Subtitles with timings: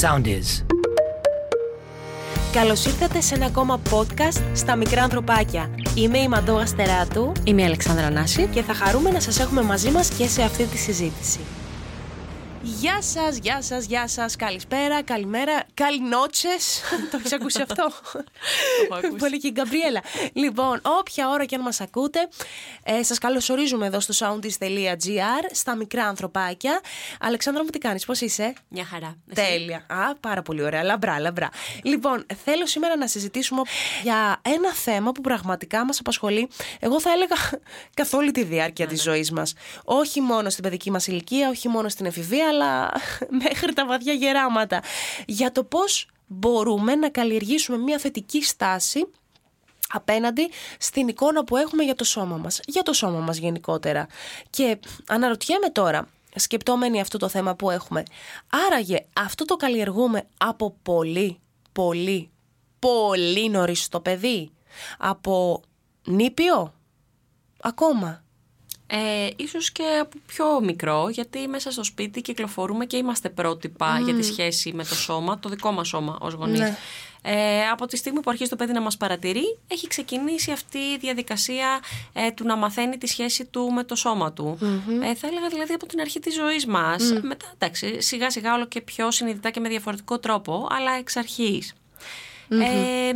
[0.00, 0.64] Sound is.
[2.52, 5.70] Καλώς ήρθατε σε ένα ακόμα podcast στα μικρά ανθρωπάκια.
[5.94, 8.48] Είμαι η Μαντώ Αστεράτου Είμαι η Αλεξάνδρα Νάση.
[8.52, 11.38] και θα χαρούμε να σας έχουμε μαζί μας και σε αυτή τη συζήτηση.
[12.62, 16.80] Γεια σας, γεια σας, γεια σας, καλησπέρα, καλημέρα, καληνότσες.
[17.10, 17.90] Το έχεις ακούσει αυτό;
[19.18, 20.02] Πολύ και η Γκαμπριέλα.
[20.32, 22.28] Λοιπόν, όποια ώρα και αν μας ακούτε,
[22.82, 26.80] ε, σας καλωσορίζουμε εδώ στο soundis.gr, στα μικρά ανθρωπάκια.
[27.20, 29.16] Αλεξάνδρα μου τι κάνεις, πώς είσαι; Μια χαρά.
[29.28, 29.86] Εσύ; Τέλεια.
[29.88, 30.82] Α, πάρα πολύ ωραία.
[30.82, 31.48] Λαμπρά, λαμπρά.
[31.82, 33.60] Λοιπόν, θέλω σήμερα να συζητήσουμε
[34.02, 36.48] για ένα θέμα που πραγματικά μας απασχολεί,
[36.80, 37.36] εγώ θα έλεγα
[37.94, 39.54] καθ' όλη τη διάρκεια της ζωής μας.
[39.84, 42.92] Όχι μόνο στην παιδική μας ηλικία, όχι μόνο στην εφηβεία, αλλά
[43.42, 44.82] μέχρι τα βαθιά γεράματα.
[45.26, 49.06] Για το πώς μπορούμε να καλλιεργήσουμε μια θετική στάση
[49.88, 54.06] απέναντι στην εικόνα που έχουμε για το σώμα μας, για το σώμα μας γενικότερα.
[54.50, 58.02] Και αναρωτιέμαι τώρα, σκεπτόμενοι αυτό το θέμα που έχουμε,
[58.66, 61.40] άραγε αυτό το καλλιεργούμε από πολύ,
[61.72, 62.30] πολύ,
[62.78, 64.50] πολύ νωρίς στο παιδί,
[64.98, 65.62] από
[66.04, 66.74] νήπιο,
[67.60, 68.24] ακόμα;
[68.92, 74.14] Ε, ίσως και από πιο μικρό, γιατί μέσα στο σπίτι κυκλοφορούμε και είμαστε πρότυπα για
[74.14, 76.58] τη σχέση με το σώμα, το δικό μας σώμα ως γονείς.
[76.58, 76.76] Ναι.
[77.22, 80.98] Ε, από τη στιγμή που αρχίζει το παιδί να μας παρατηρεί, έχει ξεκινήσει αυτή η
[80.98, 81.80] διαδικασία
[82.12, 84.58] ε, του να μαθαίνει τη σχέση του με το σώμα του.
[85.02, 87.12] Ε, θα έλεγα δηλαδή από την αρχή της ζωής μας.
[87.22, 91.74] Μετά, εντάξει, σιγά σιγά όλο και πιο συνειδητά και με διαφορετικό τρόπο, αλλά εξ αρχής.
[92.48, 93.10] Ε,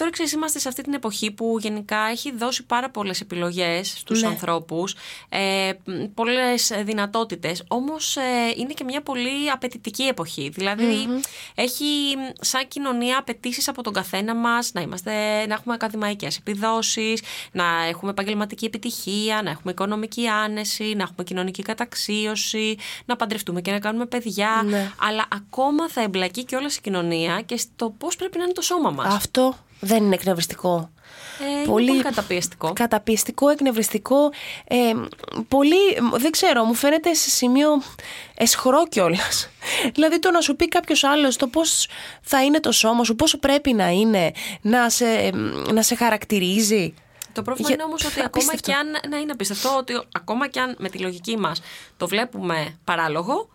[0.00, 4.22] τώρα ξέρεις, είμαστε σε αυτή την εποχή που γενικά έχει δώσει πάρα πολλές επιλογές στους
[4.22, 4.28] Ναι.
[4.28, 4.94] ανθρώπους,
[5.28, 8.20] ε, μ, πολλές ε, δυνατότητες, όμως ε,
[8.56, 10.48] είναι και μια πολύ απαιτητική εποχή.
[10.48, 11.08] Δηλαδή
[11.54, 11.84] έχει
[12.16, 15.10] μ, σαν κοινωνία απαιτήσεις από τον καθένα μας να, είμαστε,
[15.46, 21.62] να έχουμε ακαδημαϊκές επιδόσεις, να έχουμε επαγγελματική επιτυχία, να έχουμε οικονομική άνεση, να έχουμε κοινωνική
[21.62, 24.62] καταξίωση, να παντρευτούμε και να κάνουμε παιδιά.
[24.66, 24.92] Ναι.
[25.00, 28.62] Αλλά ακόμα θα εμπλακεί και όλα η κοινωνία και στο πώς πρέπει να είναι το
[28.62, 29.14] σώμα μας.
[29.14, 30.90] Αυτό δεν είναι εκνευριστικό.
[31.40, 32.72] Ε, είναι πολύ καταπιεστικό.
[32.72, 34.30] Καταπιεστικό, εκνευριστικό.
[34.68, 34.76] Ε,
[35.48, 35.76] πολύ,
[36.18, 37.68] δεν ξέρω, μου φαίνεται σε σημείο
[38.34, 39.48] εσχρό κιόλας.
[39.94, 41.86] δηλαδή το να σου πει κάποιος άλλος το πώς
[42.22, 45.30] θα είναι το σώμα σου, πόσο πρέπει να είναι, να σε,
[45.72, 46.94] να σε χαρακτηρίζει.
[47.32, 48.70] Το πρόβλημα Για- είναι όμως ότι ακόμα Απίστευτο.
[48.70, 48.86] και αν.
[49.08, 51.60] Ναι, είναι απίστευτο ότι ακόμα και αν με τη λογική μας
[51.96, 53.48] το βλέπουμε παράλογο,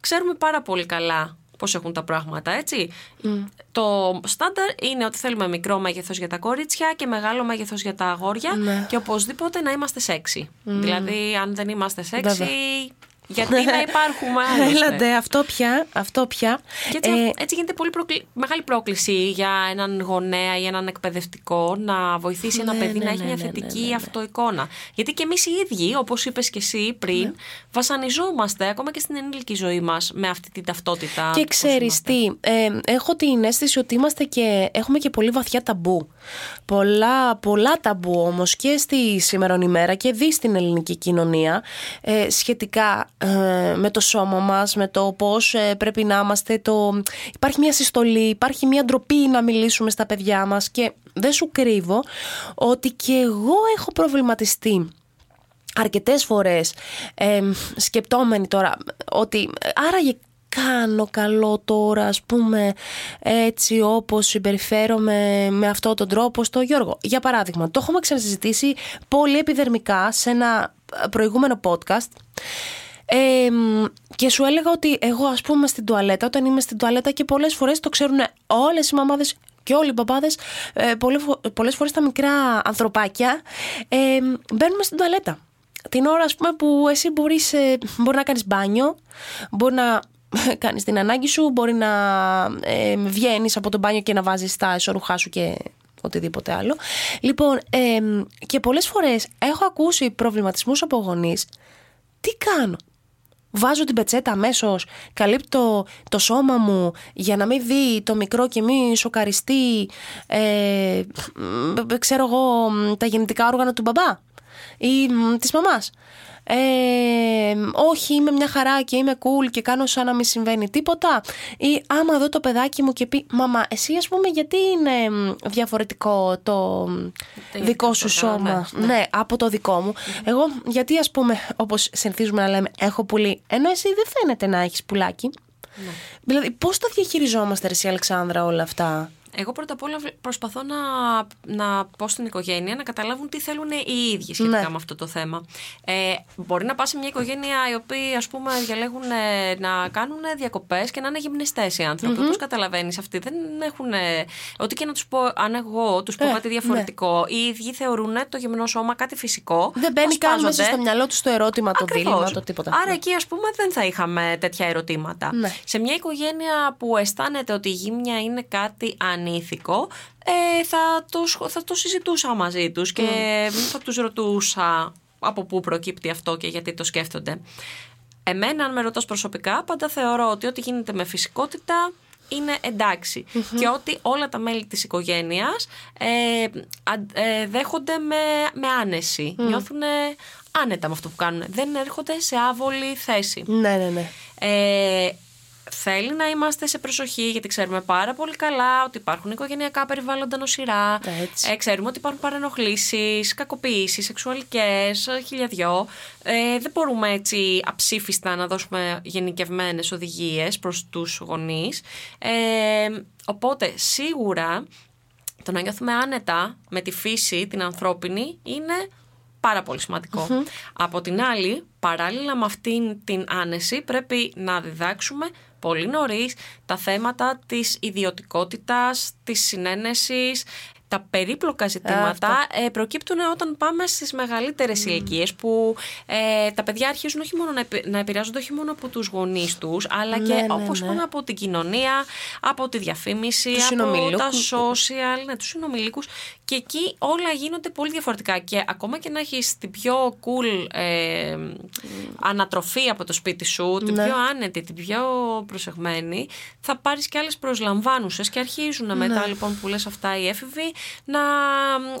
[0.00, 2.90] ξέρουμε πάρα πολύ καλά πώς έχουν τα πράγματα, έτσι.
[3.72, 8.04] Το στάνταρ είναι ότι θέλουμε μικρό μέγεθος για τα κορίτσια και μεγάλο μέγεθος για τα
[8.04, 8.86] αγόρια Ναι.
[8.88, 10.48] και οπωσδήποτε να είμαστε σεξι.
[10.64, 12.54] Δηλαδή, αν δεν είμαστε σεξι, Βέβαια.
[13.28, 14.86] Γιατί να υπάρχουμε άλλωστε.
[14.86, 16.60] Έλατε, αυτό πια, αυτό πια.
[16.90, 21.76] Και έτσι, Ε, έτσι γίνεται πολύ προκλη- μεγάλη πρόκληση για έναν γονέα ή έναν εκπαιδευτικό
[21.78, 23.94] να βοηθήσει ένα Ναι, παιδί ναι, να έχει ναι, μια ναι, θετική ναι, ναι.
[23.94, 24.68] αυτοεικόνα.
[24.94, 27.30] Γιατί και εμείς οι ίδιοι, όπως είπες και εσύ πριν, Ναι.
[27.72, 31.30] βασανιζόμαστε ακόμα και στην ενήλικη ζωή μας με αυτή την ταυτότητα.
[31.34, 32.12] Και του πώς ξέρεις είμαστε.
[32.12, 36.08] τι, ε, έχω την αίσθηση ότι είμαστε και, έχουμε και πολύ βαθιά ταμπού.
[36.64, 41.62] Πολλά, πολλά ταμπού όμως και στη σήμερον ημέρα και δει στην ελληνική κοινωνία
[42.00, 43.17] ε, σχετικά ε,
[43.76, 46.58] με το σώμα μας, με το πώς ε, πρέπει να είμαστε.
[46.58, 47.02] Το...
[47.34, 52.02] Υπάρχει μια συστολή, υπάρχει μια ντροπή να μιλήσουμε στα παιδιά μας και δεν σου κρύβω
[52.54, 54.88] ότι και εγώ έχω προβληματιστεί
[55.74, 56.74] αρκετές φορές
[57.14, 57.40] ε,
[57.76, 58.76] σκεπτόμενοι τώρα
[59.12, 60.16] ότι ε, άραγε
[60.48, 62.72] κάνω καλό τώρα ας πούμε
[63.18, 66.98] έτσι όπως συμπεριφέρομαι με αυτόν τον τρόπο στο Γιώργο.
[67.00, 68.74] Για παράδειγμα, το έχουμε ξανασυζητήσει
[69.08, 70.74] πολύ επιδερμικά σε ένα
[71.04, 72.08] ε, προηγούμενο podcast
[73.10, 73.84] ε, μ,
[74.16, 77.54] και σου έλεγα ότι εγώ ας πούμε στην τουαλέτα, όταν είμαι στην τουαλέτα και πολλές
[77.54, 80.38] φορές το ξέρουν όλες οι μαμάδες και όλοι οι παπάδες,
[80.72, 83.40] ε, πολλές, φο- πολλές φορές τα μικρά ανθρωπάκια
[83.88, 83.96] ε,
[84.54, 85.38] μπαίνουμε στην τουαλέτα.
[85.90, 88.96] Την ώρα ας πούμε που εσύ μπορείς, ε, μπορεί να κάνεις μπάνιο,
[89.50, 90.00] μπορεί να
[90.64, 91.88] κάνεις την ανάγκη σου, μπορεί να
[92.60, 95.54] ε, βγαίνεις από το μπάνιο και να βάζεις τα εσωρουχά σου και
[96.00, 96.76] οτιδήποτε άλλο.
[97.20, 97.98] Λοιπόν, ε,
[98.46, 101.46] και πολλές φορές έχω ακούσει προβληματισμούς από γονείς.
[102.20, 102.76] Τι κάνω,
[103.50, 108.62] Βάζω την πετσέτα αμέσως, καλύπτω το σώμα μου για να μην δει το μικρό και
[108.62, 109.88] μην σοκαριστεί,
[110.26, 111.02] ε,
[111.36, 114.18] μ, ξέρω εγώ, μ, τα γεννητικά όργανα του μπαμπά
[114.78, 115.90] ή μ, της μαμάς.
[116.50, 121.20] Ε, όχι, είμαι μια χαρά και είμαι cool και κάνω σαν να μην συμβαίνει τίποτα.
[121.58, 125.34] Ή άμα δω το παιδάκι μου και πει Μαμά, εσύ ας πούμε γιατί είναι μ,
[125.44, 127.10] διαφορετικό το μ,
[127.52, 128.86] δικό σου γεννητικό όργανο, σώμα.
[128.86, 129.92] Ναι, από το δικό μου.
[130.24, 134.58] Εγώ, γιατί ας πούμε, όπως συνηθίζουμε να λέμε, έχω πουλί, ενώ εσύ δεν φαίνεται να
[134.58, 135.30] έχεις πουλάκι.
[136.22, 139.10] Δηλαδή, πώς τα διαχειριζόμαστε, ρε εσύ, Αλεξάνδρα, όλα αυτά;
[139.40, 140.76] Εγώ πρώτα απ' όλα προσπαθώ να,
[141.56, 144.68] να πω στην οικογένεια να καταλάβουν τι θέλουν οι ίδιοι σχετικά Ναι.
[144.68, 145.44] με αυτό το θέμα.
[145.84, 145.92] Ε,
[146.36, 150.90] μπορεί να πας σε μια οικογένεια οι οποίοι ας πούμε διαλέγουν ε, να κάνουν διακοπές
[150.90, 152.20] και να είναι γυμνιστές οι άνθρωποι.
[152.20, 153.92] Όπω καταλαβαίνεις, αυτοί δεν έχουν.
[153.92, 154.24] ε,
[154.58, 158.14] Ό,τι και να τους πω, αν εγώ τους πω Ε, κάτι διαφορετικό, οι ίδιοι θεωρούν
[158.28, 159.72] το γυμνό σώμα κάτι φυσικό.
[159.74, 160.72] Δεν μπαίνει καν μέσα ασπάζονται.
[160.74, 162.12] στο μυαλό τους το ερώτημα, το Ακριβώς.
[162.12, 162.70] δίλημα, το τίποτα.
[162.74, 162.92] Άρα Ναι.
[162.94, 165.34] εκεί ας πούμε δεν θα είχαμε τέτοια ερωτήματα.
[165.34, 165.52] Ναι.
[165.64, 168.94] Σε μια οικογένεια που αισθάνεται ότι η γύμνια είναι κάτι
[169.28, 169.88] ανήθικο,
[170.24, 170.78] ε, θα,
[171.10, 173.02] το, σχ- θα το συζητούσα μαζί τους και
[173.70, 177.40] θα τους ρωτούσα από πού προκύπτει αυτό και γιατί το σκέφτονται.
[178.22, 181.92] Εμένα, αν με ρωτάς προσωπικά, πάντα θεωρώ ότι ό,τι γίνεται με φυσικότητα
[182.28, 183.24] είναι εντάξει.
[183.58, 186.06] Και ότι όλα τα μέλη της οικογένειας ε,
[186.82, 188.16] αν- ε, δέχονται με,
[188.54, 189.34] με άνεση.
[189.38, 189.78] Νιώθουν
[190.50, 191.44] άνετα με αυτό που κάνουν.
[191.48, 193.42] Δεν έρχονται σε άβολη θέση.
[193.46, 194.10] Ναι, ναι, ναι.
[194.40, 195.10] Ε,
[195.70, 200.98] θέλει να είμαστε σε προσοχή γιατί ξέρουμε πάρα πολύ καλά ότι υπάρχουν οικογενειακά περιβάλλοντα νοσηρά.
[201.22, 201.50] Έτσι.
[201.50, 205.86] Ε, ξέρουμε ότι υπάρχουν παρενοχλήσεις, κακοποιήσεις, σεξουαλικές, ε, χιλιαδιό.
[206.22, 211.82] Ε, δεν μπορούμε έτσι αψήφιστα να δώσουμε γενικευμένες οδηγίες προς τους γονείς.
[212.18, 212.88] Ε,
[213.26, 214.64] οπότε σίγουρα
[215.42, 218.88] το να νιώθουμε άνετα με τη φύση την ανθρώπινη είναι
[219.40, 220.26] πάρα πολύ σημαντικό.
[220.72, 225.26] Από την άλλη, παράλληλα με αυτήν την άνεση πρέπει να διδάξουμε
[225.58, 226.34] πολύ νωρίς
[226.66, 230.44] τα θέματα της ιδιωτικότητας, της συνένεσης,
[230.88, 234.86] τα περίπλοκα ζητήματα ε, προκύπτουν όταν πάμε στις μεγαλύτερες mm.
[234.86, 235.76] ηλικίες που
[236.06, 239.58] ε, τα παιδιά αρχίζουν όχι μόνο να, επι- να επηρεάζονται όχι μόνο από τους γονείς
[239.58, 240.86] τους αλλά Ναι, και ναι, όπως ναι.
[240.86, 242.04] πάμε από την κοινωνία,
[242.40, 244.52] από τη διαφήμιση, Τους από τα συνομιλίκους.
[244.52, 246.06] social, ναι, τους συνομιλίκους
[246.44, 251.36] και εκεί όλα γίνονται πολύ διαφορετικά και ακόμα και να έχεις την πιο cool ε,
[252.22, 254.04] ανατροφή από το σπίτι σου, την Ναι.
[254.04, 255.00] πιο άνετη, την πιο
[255.46, 256.28] προσεγμένη
[256.60, 258.94] θα πάρεις και άλλες προσλαμβάνουσες και αρχίζουν Ναι.
[258.94, 260.72] μετά λοιπόν που λες αυτά οι έφηβοι
[261.04, 261.20] να,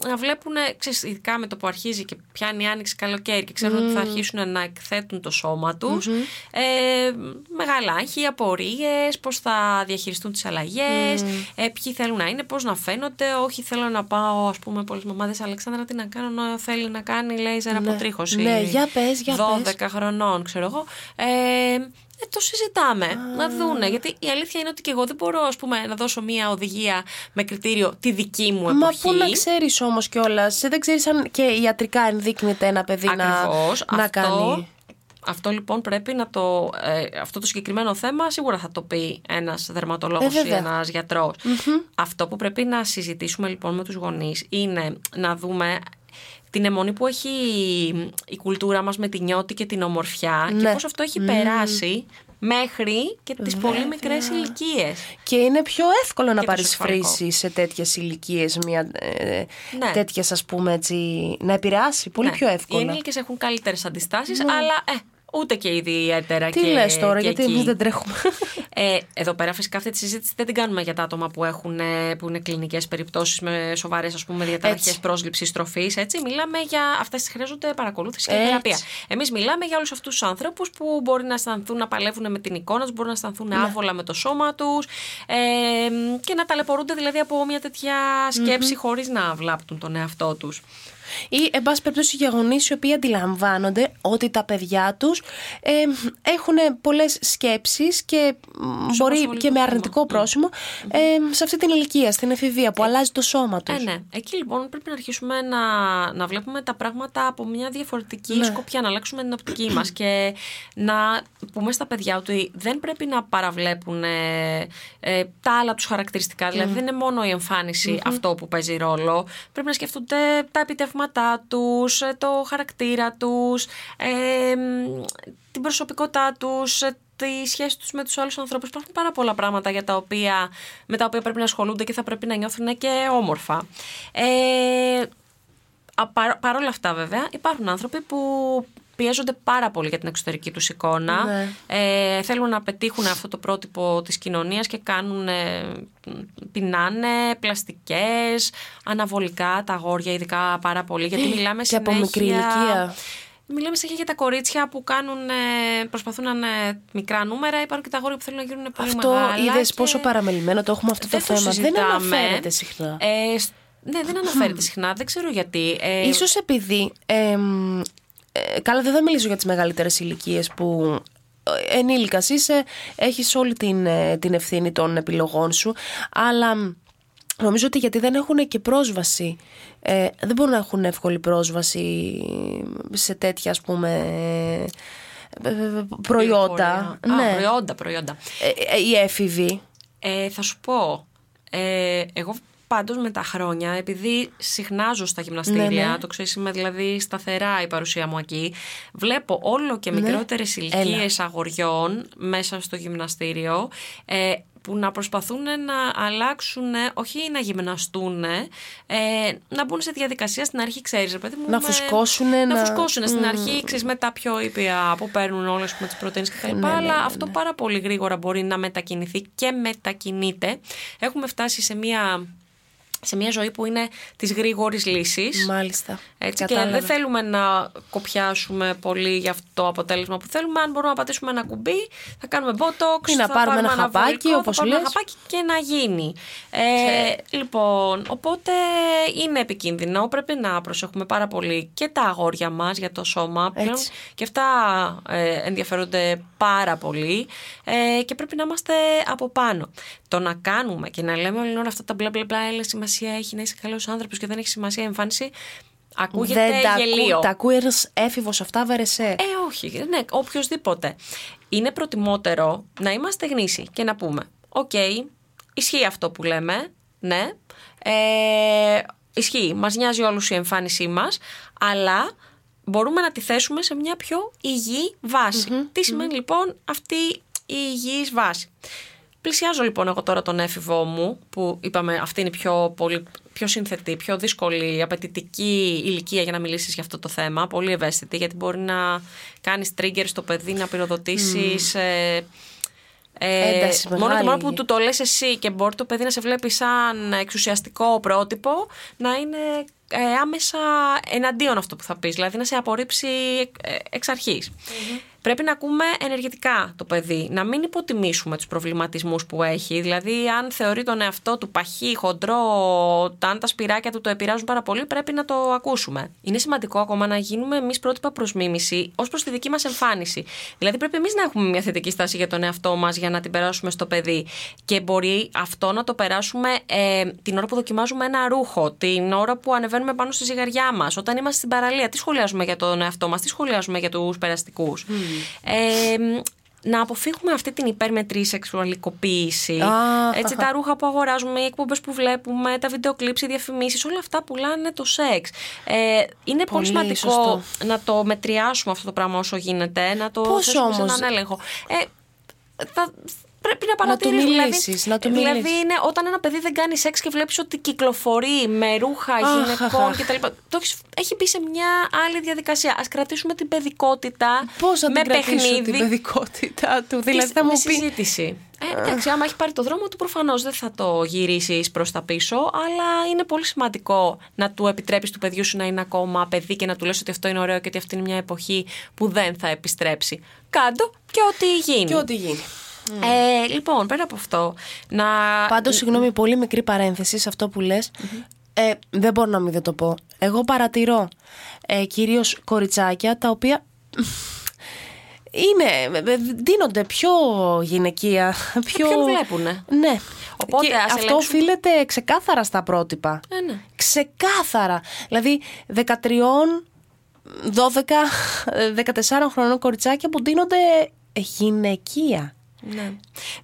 [0.08, 3.76] να βλέπουν, ξέρεις, ειδικά με το που αρχίζει και πιάνει η άνοιξη καλοκαίρι και ξέρουν
[3.76, 7.10] ότι θα αρχίσουν να εκθέτουν το σώμα τους ε,
[7.56, 11.22] μεγάλα άγχη, απορίες, πώς θα διαχειριστούν τις αλλαγές,
[11.54, 15.04] ε, ποιοι θέλουν να είναι, πώς να φαίνονται, όχι θέλω να πάω ας πούμε πολλές
[15.04, 19.36] μαμάδες Αλεξάνδρα τι να κάνω, να θέλει να κάνει λέιζερ αποτρίχωση Ναι, για πες, για
[19.36, 19.92] 12 πες.
[19.92, 20.84] χρονών ξέρω εγώ
[21.16, 21.78] ε,
[22.20, 23.06] ε, το συζητάμε,
[23.36, 23.88] να δούνε.
[23.88, 27.02] Γιατί η αλήθεια είναι ότι και εγώ δεν μπορώ ας πούμε, να δώσω μία οδηγία
[27.32, 29.00] με κριτήριο τη δική μου Μα εποχή.
[29.02, 30.60] πού να ξέρεις όμως κιόλας.
[30.60, 33.84] Δεν ξέρεις αν και ιατρικά ενδείκνυται ένα παιδί να, Ακριβώς.
[33.96, 34.68] να αυτό, κάνει.
[35.26, 36.70] Αυτό λοιπόν πρέπει να το.
[36.82, 40.58] Ε, αυτό το συγκεκριμένο θέμα σίγουρα θα το πει ένας δερματολόγος Ε, ή βέβαια.
[40.58, 40.84] ένα
[41.94, 45.78] Αυτό που πρέπει να συζητήσουμε λοιπόν με τους γονείς είναι να δούμε
[46.50, 47.28] την αιμονή που έχει
[48.28, 50.72] η κουλτούρα μας με την νιώτη και την ομορφιά και Ναι.
[50.72, 52.06] πώς αυτό έχει περάσει
[52.38, 54.98] μέχρι και τις πολύ μικρές ηλικίες.
[55.22, 57.08] Και είναι πιο εύκολο να Και το πάρεις σεξουαλικό.
[57.08, 59.44] φρύση σε τέτοιες ηλικίες, μια ε,
[59.78, 59.90] Ναι.
[59.92, 60.94] τέτοια ας πούμε έτσι.
[61.40, 62.80] να επηρεάσει πολύ πιο Οι εύκολα.
[62.80, 64.92] ενήλικες έχουν καλύτερες αντιστάσεις, αλλά ε,
[65.32, 67.52] ούτε και ιδιαίτερα Τι και, λες τώρα, και γιατί εκεί.
[67.52, 68.14] εμεί δεν τρέχουμε.
[68.80, 71.80] Ε, εδώ πέρα φυσικά αυτή τη συζήτηση δεν την κάνουμε για τα άτομα που, έχουν,
[71.80, 75.00] ε, που είναι κλινικές περιπτώσεις με σοβαρές ας πούμε διαταραχές Έτσι.
[75.00, 76.20] πρόσληψης τροφής έτσι.
[76.24, 78.46] Μιλάμε για αυτές τις χρειάζονται παρακολούθηση και Έτσι.
[78.46, 78.78] θεραπεία.
[79.08, 82.54] Εμείς μιλάμε για όλους αυτούς τους ανθρώπους που μπορεί να αισθανθούν να παλεύουν με την
[82.54, 84.86] εικόνα τους, μπορεί να αισθανθούν άβολα με το σώμα τους
[85.26, 85.34] ε,
[86.20, 87.94] και να ταλαιπωρούνται δηλαδή από μια τέτοια
[88.30, 90.62] σκέψη χωρίς να βλάπτουν τον εαυτό τους.
[91.28, 95.22] Ή, εν πάση περιπτώσει, για γονεί οι οποίοι αντιλαμβάνονται ότι τα παιδιά τους
[95.60, 95.72] ε,
[96.22, 99.62] έχουν πολλές σκέψεις και μ, μπορεί απασχολεί και το με θέμα.
[99.62, 100.48] αρνητικό πρόσημο
[100.88, 100.98] ε,
[101.30, 103.74] σε αυτή την ηλικία, στην εφηβεία, που αλλάζει το σώμα τους.
[103.74, 103.96] Ε, ναι.
[104.12, 105.58] Εκεί λοιπόν πρέπει να αρχίσουμε να,
[106.12, 108.44] να βλέπουμε τα πράγματα από μια διαφορετική Ναι.
[108.44, 110.34] σκοπιά, να αλλάξουμε την οπτική μας και
[110.74, 111.20] να
[111.52, 114.66] πούμε στα παιδιά ότι δεν πρέπει να παραβλέπουν ε,
[115.00, 116.50] ε, τα άλλα τους χαρακτηριστικά.
[116.50, 119.26] Δηλαδή δεν είναι μόνο η εμφανιση αυτό που παίζει ρόλο.
[119.52, 120.16] Πρέπει να σκεφτούνται
[120.50, 120.60] τα
[121.04, 125.02] επιτεύγματά τους, ε, το χαρακτήρα τους, ε, μ,
[125.52, 128.68] την προσωπικότητά τους, ε, τη σχέση τους με τους άλλους ανθρώπους.
[128.68, 130.50] Υπάρχουν πάρα πολλά πράγματα για τα οποία,
[130.86, 133.66] με τα οποία πρέπει να ασχολούνται και θα πρέπει να νιώθουν και όμορφα.
[134.12, 135.02] Ε,
[135.94, 138.16] α, παρ, παρόλα αυτά βέβαια υπάρχουν άνθρωποι που
[139.02, 141.24] πιέζονται πάρα πολύ για την εξωτερική τους εικόνα.
[141.24, 141.48] Ναι.
[141.66, 145.62] Ε, θέλουν να πετύχουν αυτό το πρότυπο της κοινωνίας και κάνουν, ε,
[146.52, 147.08] πεινάνε
[147.40, 148.50] πλαστικές,
[148.84, 151.06] αναβολικά τα αγόρια ειδικά πάρα πολύ.
[151.06, 152.04] Γιατί μιλάμε Και από συνέχεια...
[152.20, 152.94] μικρή ηλικία.
[153.46, 157.62] Μιλάμε συνέχεια για τα κορίτσια που κάνουν, ε, προσπαθούν να είναι μικρά νούμερα.
[157.62, 159.36] Υπάρχουν και τα αγόρια που θέλουν να γίνουν πολύ Αυτό μεγάλα.
[159.36, 161.40] είδες και πόσο παραμελημένο το έχουμε αυτό δεν το θέμα.
[161.40, 161.88] Δεν συζητάμε.
[161.92, 162.96] αναφέρεται συχνά.
[163.00, 163.52] Ε, σ-
[163.82, 164.92] ναι, δεν αναφέρεται συχνά.
[164.92, 165.78] Δεν ξέρω γιατί.
[165.80, 166.92] Ε, Ίσως επειδή.
[167.06, 167.80] εμ,
[168.54, 170.98] ε, καλά, δεν θα μιλήσω για τις μεγαλύτερες ηλικίες που
[171.42, 172.64] ε, ενήλικας είσαι,
[172.96, 175.74] έχεις όλη την, ε, την ευθύνη των επιλογών σου,
[176.10, 176.72] αλλά μ,
[177.42, 179.36] Νομίζω ότι γιατί δεν έχουν και πρόσβαση.
[179.80, 182.20] Ε, δεν μπορούν να έχουν εύκολη πρόσβαση
[182.92, 183.90] σε τέτοια ας πούμε
[185.42, 186.98] ε, ε, προϊόντα.
[187.00, 187.32] Α, ναι.
[187.32, 188.16] προϊόντα, προϊόντα.
[188.40, 189.60] Ε, ε, οι έφηβοι.
[189.98, 191.06] Ε, θα σου πω.
[191.50, 192.34] Ε, εγώ
[192.68, 195.98] πάντως με τα χρόνια, επειδή συχνάζω στα γυμναστήρια, Ναι, ναι.
[195.98, 198.54] το ξέρεις είμαι δηλαδή σταθερά η παρουσία μου εκεί,
[198.92, 200.00] βλέπω όλο και Ναι.
[200.00, 203.68] μικρότερες ηλικίες αγοριών μέσα στο γυμναστήριο,
[204.04, 204.32] ε,
[204.62, 208.96] που να προσπαθούν να αλλάξουν, όχι να γυμναστούν, ε,
[209.48, 211.50] να μπουν σε διαδικασία στην αρχή, ξέρεις, ρε παιδί μου.
[211.50, 213.28] Να με- φουσκώσουνε, Να να- φουσκώσουν στην Μμμ.
[213.28, 216.46] αρχή, ξέρεις, με τα πιο ήπια που παίρνουν όλες με τις πρωτεΐνες κτλ.
[216.46, 220.58] Ναι, ναι, αλλά ναι, αυτό πάρα πολύ γρήγορα μπορεί να μετακινηθεί και μετακινείται.
[220.98, 222.26] Έχουμε φτάσει σε μια,
[223.02, 225.46] σε μια ζωή που είναι της γρήγορης λύσης.
[225.46, 225.98] Μάλιστα.
[226.18, 226.78] Έτσι, και Κατάλαβα.
[226.78, 230.60] δεν θέλουμε να κοπιάσουμε πολύ για αυτό το αποτέλεσμα που θέλουμε.
[230.60, 231.88] Αν μπορούμε να πατήσουμε ένα κουμπί,
[232.20, 234.92] θα κάνουμε botox, Ή να θα πάρουμε ένα αναβολικό, χαπάκι, θα όπως πάρουμε ένα λες.
[234.92, 236.14] χαπάκι και να γίνει.
[236.50, 238.52] Ε, λοιπόν, οπότε
[239.24, 240.08] είναι επικίνδυνο.
[240.08, 243.50] Πρέπει να προσέχουμε πάρα πολύ και τα αγόρια μας για το σώμα.
[243.54, 243.90] Πλέον Έτσι.
[244.14, 244.44] και αυτά
[245.08, 247.26] ε, ενδιαφέρονται πάρα πολύ
[247.64, 248.72] ε, και πρέπει να είμαστε
[249.06, 249.68] από πάνω.
[250.08, 252.62] Το να κάνουμε και να λέμε όλη την ώρα αυτά τα μπλα μπλα μπλα, έλα
[252.62, 255.30] σημασία έχει να είσαι καλός άνθρωπος και δεν έχει σημασία η εμφάνιση,
[255.94, 257.14] ακούγεται δεν τα, γελοίο.
[257.14, 259.04] ακού, τα ακούει ένας έφηβος αυτά, βερεσέ.
[259.18, 260.96] Ε, όχι, ναι, οποιοδήποτε.
[261.48, 264.72] Είναι προτιμότερο να είμαστε γνήσιοι και να πούμε: Οκ,
[265.54, 267.30] ισχύει αυτό που λέμε, ναι.
[267.82, 268.80] Ε,
[269.14, 271.18] ισχύει, μας νοιάζει όλους η εμφάνισή μας,
[271.60, 272.10] αλλά
[272.64, 276.94] μπορούμε να τη θέσουμε σε μια πιο υγιή βάση Τι σημαίνει λοιπόν αυτή
[277.46, 278.50] η υγιής βάση.
[279.20, 283.46] Πλησιάζω λοιπόν εγώ τώρα τον έφηβό μου, που είπαμε αυτή είναι η πιο, πολύ, πιο
[283.46, 288.36] συνθετή, πιο δύσκολη, απαιτητική ηλικία για να μιλήσεις για αυτό το θέμα, πολύ ευαίσθητη, γιατί
[288.36, 289.02] μπορεί να
[289.40, 291.74] κάνεις trigger στο παιδί, να πυροδοτήσεις...
[291.74, 292.26] Ε,
[293.20, 294.24] ε, Ένταση μόνο και μεγάλη.
[294.24, 298.00] μόνο που του το λες εσύ και μπορεί το παιδί να σε βλέπει σαν εξουσιαστικό
[298.00, 298.50] πρότυπο
[298.96, 299.38] να είναι
[299.88, 300.58] ε, άμεσα
[301.10, 303.06] εναντίον αυτό που θα πεις, δηλαδή να σε απορρίψει
[303.62, 304.50] ε, εξ αρχής.
[305.28, 309.80] Πρέπει να ακούμε ενεργετικά το παιδί, να μην υποτιμήσουμε τους προβληματισμούς που έχει.
[309.80, 312.38] Δηλαδή, αν θεωρεί τον εαυτό του παχύ, χοντρό,
[313.18, 316.10] αν τα σπυράκια του το επηρεάζουν πάρα πολύ, πρέπει να το ακούσουμε.
[316.22, 320.24] Είναι σημαντικό ακόμα να γίνουμε εμείς πρότυπα προς μίμηση ως προς τη δική μας εμφάνιση.
[320.58, 323.30] Δηλαδή, πρέπει εμείς να έχουμε μια θετική στάση για τον εαυτό μας για να την
[323.30, 324.26] περάσουμε στο παιδί.
[324.64, 329.36] Και μπορεί αυτό να το περάσουμε ε, την ώρα που δοκιμάζουμε ένα ρούχο, την ώρα
[329.36, 331.88] που ανεβαίνουμε πάνω στη ζυγαριά μας, όταν είμαστε στην παραλία.
[331.88, 334.86] Τι σχολιάζουμε για τον εαυτό μας, τι σχολιάζουμε για τους περαστικούς.
[335.44, 335.96] Ε,
[336.62, 339.60] να αποφύγουμε αυτή την υπέρμετρη σεξουαλικοποίηση.
[339.60, 339.70] Α,
[340.14, 344.22] Έτσι, τα ρούχα που αγοράζουμε, οι εκπομπές που βλέπουμε, τα βιντεοκλήψεις, οι διαφημίσεις, όλα αυτά
[344.22, 345.30] πουλάνε το σεξ.
[345.64, 345.74] Ε,
[346.24, 347.42] είναι πολύ, Πολύ σημαντικό σωστό.
[347.64, 351.12] να το μετριάσουμε αυτό το πράγμα όσο γίνεται, να το Πώς θέσουμε σε όμως; έναν
[351.12, 351.38] έλεγχο.
[351.68, 351.84] Ε,
[352.72, 352.92] θα,
[353.40, 355.60] πρέπει να του παρατηρείς, δηλαδή, μιλήσεις, να του δηλαδή μιλήσεις.
[355.62, 359.80] είναι όταν ένα παιδί δεν κάνει σεξ και βλέπεις ότι κυκλοφορεί με ρούχα Αχ, γυναικών
[359.80, 360.06] αχ, αχ.
[360.06, 360.26] κτλ.
[360.48, 361.68] Το έχεις- έχει μπει σε μια
[362.06, 362.74] άλλη διαδικασία.
[362.78, 365.62] Ας κρατήσουμε την παιδικότητα Πώς θα με την κρατήσω παιχνίδι.
[365.70, 367.72] την παιδικότητα του, δηλαδή Της- θα μου με πει...
[367.74, 368.36] συζήτηση.
[368.76, 372.02] Ε, εντάξει, άμα έχει πάρει το δρόμο του, προφανώς δεν θα το γυρίσεις προς τα
[372.02, 376.56] πίσω, αλλά είναι πολύ σημαντικό να του επιτρέπεις του παιδιού σου να είναι ακόμα παιδί
[376.56, 379.08] και να του λες ότι αυτό είναι ωραίο και ότι αυτή είναι μια εποχή που
[379.08, 380.24] δεν θα επιστρέψει.
[380.50, 381.84] Κάντο και ό,τι γίνει.
[381.84, 382.44] Και ό,τι γίνει.
[382.90, 384.54] Ε, λοιπόν, πέρα από αυτό,
[384.88, 385.04] να.
[385.48, 387.90] Πάντως, συγγνώμη, πολύ μικρή παρένθεση σε αυτό που λες.
[388.52, 389.94] Ε, δεν μπορώ να μην δεν το πω.
[390.18, 391.08] Εγώ παρατηρώ
[391.66, 393.64] ε, κυρίως κοριτσάκια τα οποία
[395.48, 397.10] είναι, ε, δίνονται πιο
[397.62, 398.34] γυναικεία.
[398.64, 398.88] Πιο...
[398.88, 399.98] ποιον βλέπουνε; Ναι.
[400.36, 403.20] Οπότε, Και ας αυτό ελέγξουμε- οφείλεται ξεκάθαρα στα πρότυπα.
[403.28, 403.58] Ε, ναι.
[403.76, 404.80] Ξεκάθαρα.
[405.08, 405.40] Δηλαδή
[405.74, 405.82] 13,
[407.54, 407.82] 12,
[408.52, 410.56] ε, 14 χρονών κοριτσάκια που δίνονται
[411.14, 412.32] γυναικεία.
[412.60, 412.82] Ναι.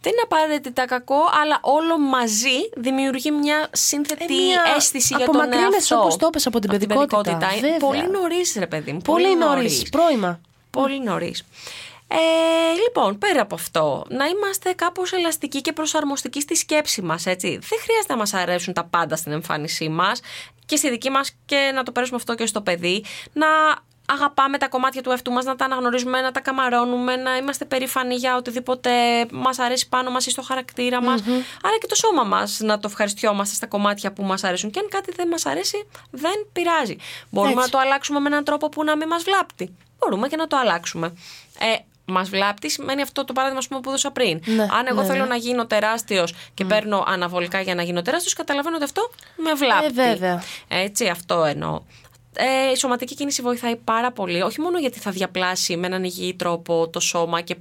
[0.00, 5.34] Δεν είναι απαραίτητα κακό, αλλά όλο μαζί δημιουργεί μια σύνθετη Ε, μια- αίσθηση για τον
[5.34, 5.98] απομακρύνεσαι, εαυτό.
[5.98, 7.38] όπως το είπες, από την παιδικότητα.
[7.60, 7.76] Βέβαια.
[7.78, 9.00] Πολύ νωρίς, ρε παιδί μου.
[9.00, 9.88] Πολύ νωρίς.
[9.90, 10.40] Πρώιμα.
[10.70, 11.44] Πολύ νωρίς.
[12.08, 12.16] Ε,
[12.86, 17.48] λοιπόν, πέρα από αυτό, να είμαστε κάπως ελαστικοί και προσαρμοστικοί στη σκέψη μας, έτσι.
[17.48, 20.20] Δεν χρειάζεται να μας αρέσουν τα πάντα στην εμφάνισή μας
[20.66, 23.04] και στη δική μας και να το περάσουμε αυτό και στο παιδί.
[23.32, 23.46] Να
[24.08, 28.14] αγαπάμε τα κομμάτια του εαυτού μας, να τα αναγνωρίζουμε, να τα καμαρώνουμε, να είμαστε περήφανοι
[28.14, 28.90] για οτιδήποτε
[29.32, 31.20] μας αρέσει πάνω μας ή στο χαρακτήρα μας.
[31.62, 34.70] Αλλά και το σώμα μας να το ευχαριστιόμαστε στα κομμάτια που μας αρέσουν.
[34.70, 36.96] Και αν κάτι δεν μας αρέσει, δεν πειράζει.
[37.30, 37.64] Μπορούμε Έτσι.
[37.64, 39.76] να το αλλάξουμε με έναν τρόπο που να μην μας βλάπτει.
[39.98, 41.12] Μπορούμε και να το αλλάξουμε.
[41.58, 44.40] Ε, Μας βλάπτει σημαίνει αυτό το παράδειγμα ας πούμε, που έδωσα πριν.
[44.44, 45.28] Ναι, Αν εγώ ναι, θέλω ναι.
[45.28, 49.86] να γίνω τεράστιος και παίρνω αναβολικά για να γίνω τεράστιος, καταλαβαίνω ότι αυτό με βλάπτει.
[49.86, 50.42] Ε, βέβαια.
[50.68, 51.82] Έτσι, αυτό εννοώ.
[52.36, 56.34] Ε, η σωματική κίνηση βοηθάει πάρα πολύ, όχι μόνο γιατί θα διαπλάσει με έναν υγιή
[56.34, 57.56] τρόπο το σώμα και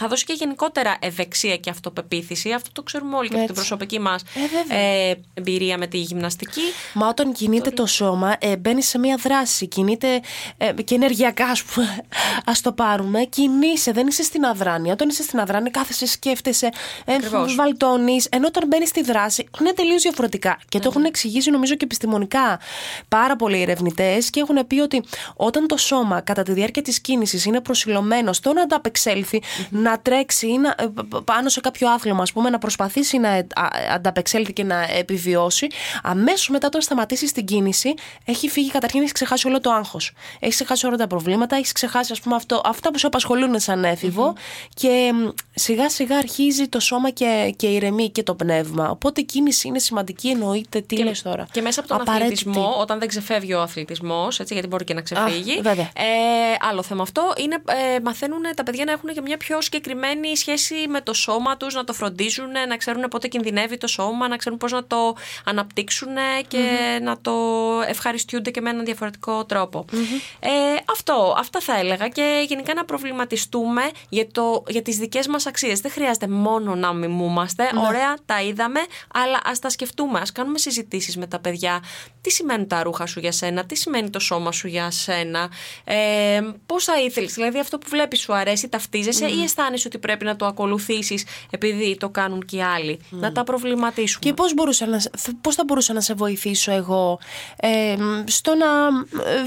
[0.00, 2.52] θα δώσει και γενικότερα ευεξία και αυτοπεποίθηση.
[2.52, 4.22] Αυτό το ξέρουμε όλοι και από την προσωπική μας
[4.68, 6.60] ε, ε, εμπειρία με τη γυμναστική.
[6.94, 9.66] Μα όταν κινείται το σώμα, ε, μπαίνει σε μια δράση.
[9.66, 10.20] Κινείται
[10.56, 11.86] ε, και ενεργειακά, ας πούμε.
[12.50, 13.24] Α το πάρουμε.
[13.24, 14.92] Κινείσαι, δεν είσαι στην αδράνεια.
[14.92, 16.68] Όταν είσαι στην αδράνεια, κάθεσαι, σκέφτεσαι,
[17.04, 17.16] ε,
[17.56, 18.26] βαλτώνεις.
[18.30, 20.58] Ενώ όταν μπαίνεις στη δράση, είναι τελείως διαφορετικά.
[20.68, 22.60] Και το έχουν εξηγήσει, νομίζω, και επιστημονικά
[23.08, 25.02] πάρα πολλοί ερευνητές και έχουν πει ότι
[25.36, 29.42] όταν το σώμα κατά τη διάρκεια της κίνησης είναι προσιλωμένο στο να ανταπεξέλθει,
[29.90, 30.90] να τρέξει ή να, ε,
[31.24, 33.46] πάνω σε κάποιο άθλημα, ας πούμε, να προσπαθήσει να
[33.94, 35.66] ανταπεξέλθει και να επιβιώσει,
[36.02, 40.12] αμέσως μετά όταν σταματήσει την κίνηση, έχει φύγει καταρχήν, έχει ξεχάσει όλο το άγχος.
[40.40, 43.84] Έχει ξεχάσει όλα τα προβλήματα, έχει ξεχάσει ας πούμε, αυτό, αυτά που σε απασχολούν σαν
[43.84, 44.34] εφηβο
[44.74, 45.12] και
[45.54, 48.90] σιγά σιγά αρχίζει το σώμα και, και ηρεμεί και το πνεύμα.
[48.90, 50.80] Οπότε η κίνηση είναι σημαντική, εννοείται.
[50.80, 51.46] Τι λες τώρα.
[51.52, 52.32] Και μέσα από τον Απαραίτητη.
[52.32, 55.60] αθλητισμό, όταν δεν ξεφεύγει ο αθλητισμός, γιατί μπορεί και να ξεφύγει.
[55.64, 57.56] Α, ε, άλλο θέμα αυτό είναι
[57.94, 59.77] ε, μαθαίνουν τα παιδιά να έχουν και μια πιο συγκεκριμένη
[60.36, 64.36] σχέση με το σώμα τους, να το φροντίζουν, να ξέρουν πότε κινδυνεύει το σώμα, να
[64.36, 66.16] ξέρουν πώς να το αναπτύξουν
[66.48, 67.32] και να το
[67.86, 69.44] ευχαριστούνται και με έναν διαφορετικό
[70.40, 70.50] Ε,
[70.90, 72.08] αυτό, αυτά θα έλεγα.
[72.08, 75.80] Και γενικά να προβληματιστούμε για, το, για τις δικές μας αξίες.
[75.80, 77.80] Δεν χρειάζεται μόνο να μιμούμαστε, ναι.
[77.80, 78.80] ωραία τα είδαμε,
[79.14, 81.82] αλλά ας τα σκεφτούμε, ας κάνουμε συζητήσεις με τα παιδιά.
[82.20, 85.50] Τι σημαίνουν τα ρούχα σου για σένα, τι σημαίνει το σώμα σου για σένα,
[85.84, 90.24] ε, πώς θα ήθελες, δηλαδή αυτό που βλέπεις σου αρέσει, ταυτίζεσαι ή αισθάνεσαι ότι πρέπει
[90.24, 93.00] να το ακολουθήσεις επειδή το κάνουν και οι άλλοι.
[93.10, 94.24] Να τα προβληματίσουμε.
[94.24, 94.54] Και πώς,
[94.86, 95.00] να,
[95.40, 97.18] πώς θα μπορούσα να σε βοηθήσω εγώ
[97.56, 98.66] ε, στο να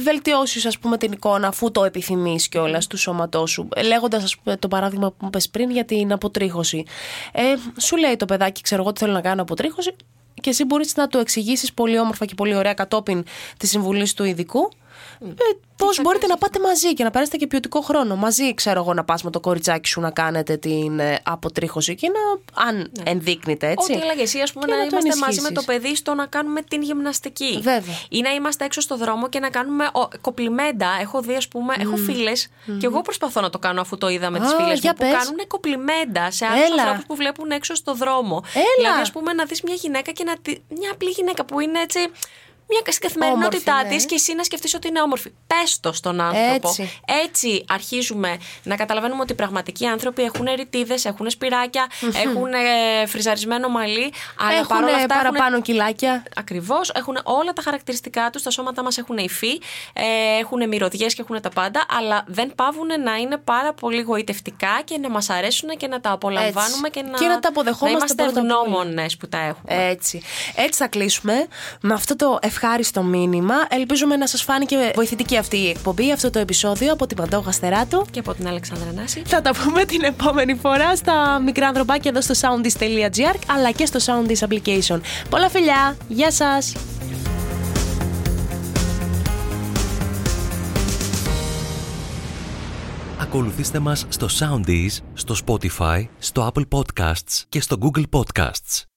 [0.04, 3.68] βελτιώσεις ας πούμε την εικόνα αφού το επιθυμείς κιόλας του σώματός σου.
[3.86, 6.84] Λέγοντας ας πούμε το παράδειγμα που μου πες πριν για την αποτρίχωση.
[7.32, 7.42] Ε,
[7.82, 9.96] σου λέει το παιδάκι ξέρω εγώ ότι θέλω να κάνω αποτρίχωση
[10.42, 13.24] και εσύ μπορείς να το εξηγήσεις πολύ όμορφα και πολύ ωραία κατόπιν
[13.58, 14.72] της συμβουλής του ειδικού
[15.22, 15.28] ε,
[15.86, 18.16] Πώς μπορείτε να πάτε μαζί και να περάσετε και ποιοτικό χρόνο.
[18.16, 22.08] Μαζί, ξέρω εγώ, να πας με το κοριτσάκι σου να κάνετε την ε, αποτρίχωση και
[22.08, 22.64] να.
[22.64, 23.12] αν ναι.
[23.12, 23.94] ενδείκνυται, έτσι.
[23.94, 26.62] Ό,τι έλεγε εσύ, ας πούμε, να, να είμαστε μαζί με το παιδί στο να κάνουμε
[26.62, 27.60] την γυμναστική.
[27.62, 27.96] Βέβαια.
[28.10, 30.88] Ή να είμαστε έξω στο δρόμο και να κάνουμε ο, κοπλιμέντα.
[31.02, 31.82] Έχω δει, ας πούμε, mm.
[31.82, 32.78] έχω φίλες mm.
[32.80, 35.48] και εγώ προσπαθώ να το κάνω αφού το είδα με τις φίλες μου που κάνουν
[35.48, 38.44] κοπλιμέντα σε άλλους ανθρώπους που βλέπουν έξω στο δρόμο.
[38.54, 38.64] Έλα.
[38.78, 40.34] Δηλαδή, ας πούμε, να δεις μια γυναίκα και να.
[40.80, 42.00] Μια απλή γυναίκα που είναι έτσι
[42.72, 43.90] μια στην καθημερινότητά ναι.
[43.90, 45.32] της και εσύ να σκεφτείς ότι είναι όμορφη.
[45.48, 46.68] Πες το στον άνθρωπο.
[46.68, 47.02] Έτσι.
[47.24, 51.88] Έτσι αρχίζουμε να καταλαβαίνουμε ότι οι πραγματικοί άνθρωποι έχουν ρητίδε, έχουν σπυράκια,
[52.26, 54.14] έχουν ε, φριζαρισμένο μαλλί.
[54.40, 55.62] Αλλά έχουν παρόλα αυτά παραπάνω έχουν...
[55.62, 56.24] κιλάκια.
[56.36, 56.90] Ακριβώς.
[56.90, 58.42] Έχουν όλα τα χαρακτηριστικά τους.
[58.42, 59.62] Τα σώματα μας έχουν υφή,
[59.94, 60.04] ε,
[60.40, 61.86] έχουν μυρωδιές και έχουν τα πάντα.
[61.98, 66.12] Αλλά δεν πάβουν να είναι πάρα πολύ γοητευτικά και να μας αρέσουν και να τα
[66.12, 68.14] απολαμβάνουμε και να, και να τα αποδεχόμαστε.
[68.16, 69.90] Να είμαστε ευγνώμονες που τα έχουμε.
[69.90, 70.22] Έτσι.
[70.56, 71.48] Έτσι θα κλείσουμε
[71.82, 73.56] με αυτό το ευχαριστώ ευχάριστο μήνυμα.
[73.70, 78.06] Ελπίζουμε να σας φάνηκε βοηθητική αυτή η εκπομπή, αυτό το επεισόδιο από την Παντόγα Στεράτου
[78.12, 79.22] και από την Αλεξάνδρα Νάση.
[79.26, 84.00] Θα τα πούμε την επόμενη φορά στα μικρά ανθρωπάκια εδώ στο soundis.gr αλλά και στο
[84.06, 85.00] Soundis application.
[85.30, 86.76] Πολλά φιλιά, γεια σας!
[93.20, 98.91] Ακολουθήστε μας στο Soundees, στο Spotify, στο Apple Podcasts και στο Google Podcasts.